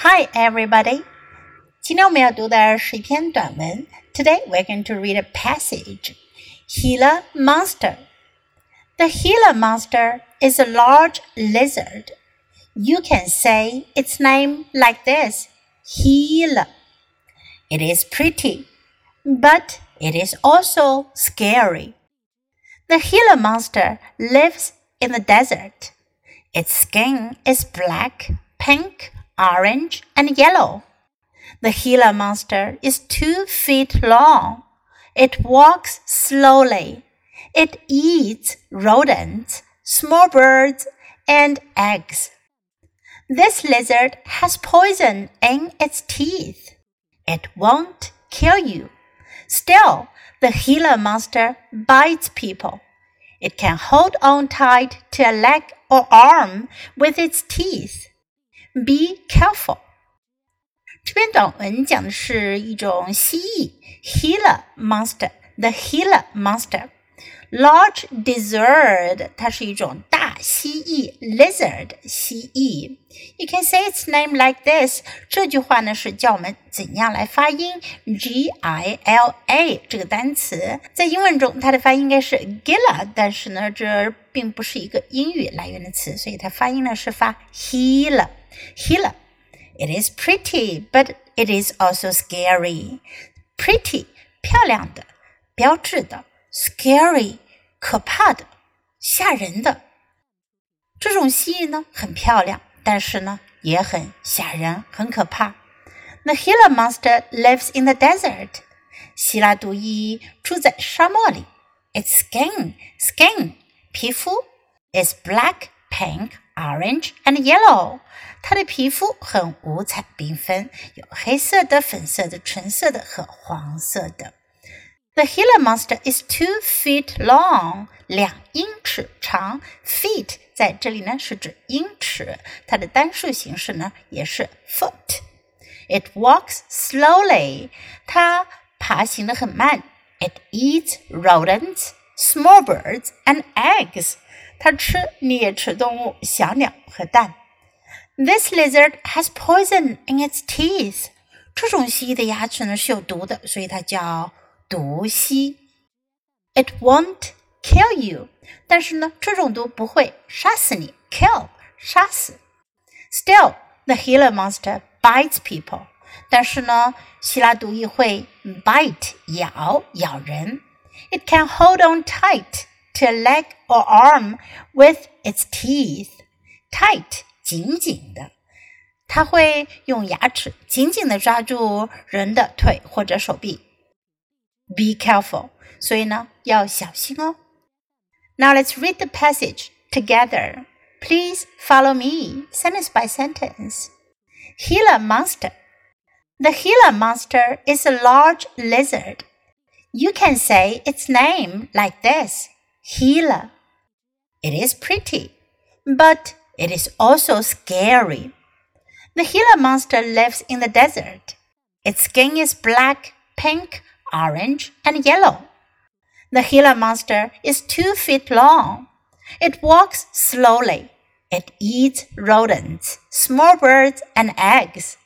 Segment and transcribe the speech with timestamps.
[0.00, 1.04] Hi, everybody.
[1.82, 2.04] Today
[4.46, 6.14] we're going to read a passage,
[6.68, 7.96] Gila Monster.
[8.98, 12.10] The Gila Monster is a large lizard.
[12.74, 15.48] You can say its name like this,
[15.96, 16.68] Gila.
[17.70, 18.68] It is pretty,
[19.24, 21.94] but it is also scary.
[22.90, 25.92] The Gila Monster lives in the desert.
[26.52, 30.82] Its skin is black, pink, orange, and yellow.
[31.62, 34.62] The Gila monster is two feet long.
[35.14, 37.04] It walks slowly.
[37.54, 40.86] It eats rodents, small birds,
[41.26, 42.30] and eggs.
[43.28, 46.74] This lizard has poison in its teeth.
[47.26, 48.90] It won't kill you.
[49.48, 50.08] Still,
[50.40, 52.80] the Gila monster bites people.
[53.40, 58.08] It can hold on tight to a leg or arm with its teeth.
[58.76, 59.78] Be careful.
[61.02, 63.70] 这篇短文讲的是一种蜥蜴
[64.04, 66.90] Gila monster, the Gila monster.
[67.50, 72.98] Large lizard，它是一种大蜥蜴，lizard 蜥蜴。
[73.38, 75.00] You can say its name like this。
[75.30, 77.80] 这句话呢是教我们怎样来发音
[78.18, 88.28] G I L A 这个单词，在英文中它的发音应该是 Gila，但是呢这并不是一个英语来源的词，所以它发音呢是发 Gila。
[88.76, 89.14] Gila.
[89.78, 93.00] It is pretty, but it is also scary.
[93.56, 94.06] Pretty,
[94.42, 95.06] 漂亮的，
[95.54, 97.38] 标致的；scary，
[97.78, 98.46] 可怕的，
[99.00, 99.82] 吓人的。
[100.98, 105.54] 这种蜥蜴呢，很漂亮，但是呢，也很吓人，很可怕。
[106.24, 108.48] The Gila monster lives in the desert.
[109.14, 111.44] 希腊毒蜥住在沙漠里。
[111.92, 113.52] Its skin, skin，
[113.92, 114.44] 皮肤
[114.92, 117.99] ，is black pink, orange and yellow。
[118.41, 124.33] 它的皮肤很五彩缤纷，有黑色的、粉色的、纯色的和黄色的。
[125.13, 129.61] The Gila monster is two feet long，两英尺长。
[129.85, 137.69] Feet 在这里呢是指英尺，它的单数形式呢也是 foot。It walks slowly，
[138.07, 138.47] 它
[138.79, 139.83] 爬行的很慢。
[140.19, 144.13] It eats rodents, small birds, and eggs。
[144.59, 147.33] 它吃啮齿动物、小鸟和蛋。
[148.17, 151.07] This lizard has poison in its teeth。
[151.55, 154.31] 这种蜥蜴的牙齿呢是有毒的，所以它叫。
[154.69, 155.57] 毒蜥。
[156.53, 157.31] It won't
[157.61, 158.29] kill you，
[158.67, 162.39] 但是呢，这种毒不会杀死你，kill 杀死。
[163.11, 165.81] Still, the Gila monster bites people，
[166.29, 170.61] 但是呢，希拉毒蚁会 bite 咬咬人。
[171.09, 172.63] It can hold on tight
[172.95, 174.37] to a leg or arm
[174.73, 176.09] with its teeth.
[176.71, 178.31] Tight 紧紧的，
[179.07, 183.59] 它会用牙齿紧紧的抓住人的腿或者手臂。
[184.75, 185.49] be careful.
[185.79, 187.35] 所以呢，要小心哦。
[188.37, 190.65] Now let's read the passage together.
[191.01, 193.87] Please follow me, sentence by sentence.
[194.57, 195.51] Gila monster.
[196.39, 199.25] The Gila monster is a large lizard.
[199.91, 202.47] You can say its name like this
[202.88, 203.50] Gila.
[204.44, 205.32] It is pretty,
[205.84, 208.30] but it is also scary.
[209.16, 211.34] The Gila monster lives in the desert.
[211.84, 213.82] Its skin is black, pink,
[214.12, 215.48] orange, and yellow.
[216.30, 218.86] The Gila monster is two feet long.
[219.40, 220.90] It walks slowly.
[221.32, 224.96] It eats rodents, small birds, and eggs.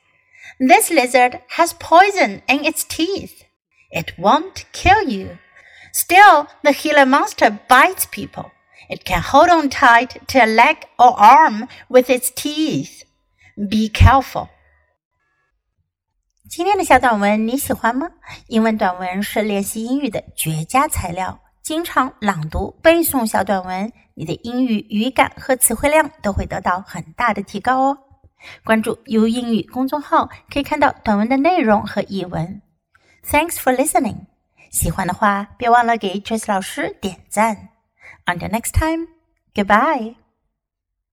[0.58, 3.44] This lizard has poison in its teeth.
[3.90, 5.38] It won't kill you.
[5.93, 8.51] Still, the Gila monster bites people.
[8.89, 13.03] It can hold on tight to a leg or arm with its teeth.
[13.55, 14.49] Be careful.
[16.49, 18.09] 今天的小短文你喜欢吗？
[18.47, 21.39] 英文短文是练习英语的绝佳材料。
[21.63, 27.97] 经常朗读背诵小短文，你的英语语感和词汇量都会得到很大的提高哦。
[28.63, 32.61] 关注 U 英语公众号，可以看到短文的内容和译文。
[33.25, 34.27] Thanks for listening。
[34.70, 37.68] 喜欢的话，别忘了给 Trace 老师点赞。
[38.24, 40.19] Until next time，goodbye。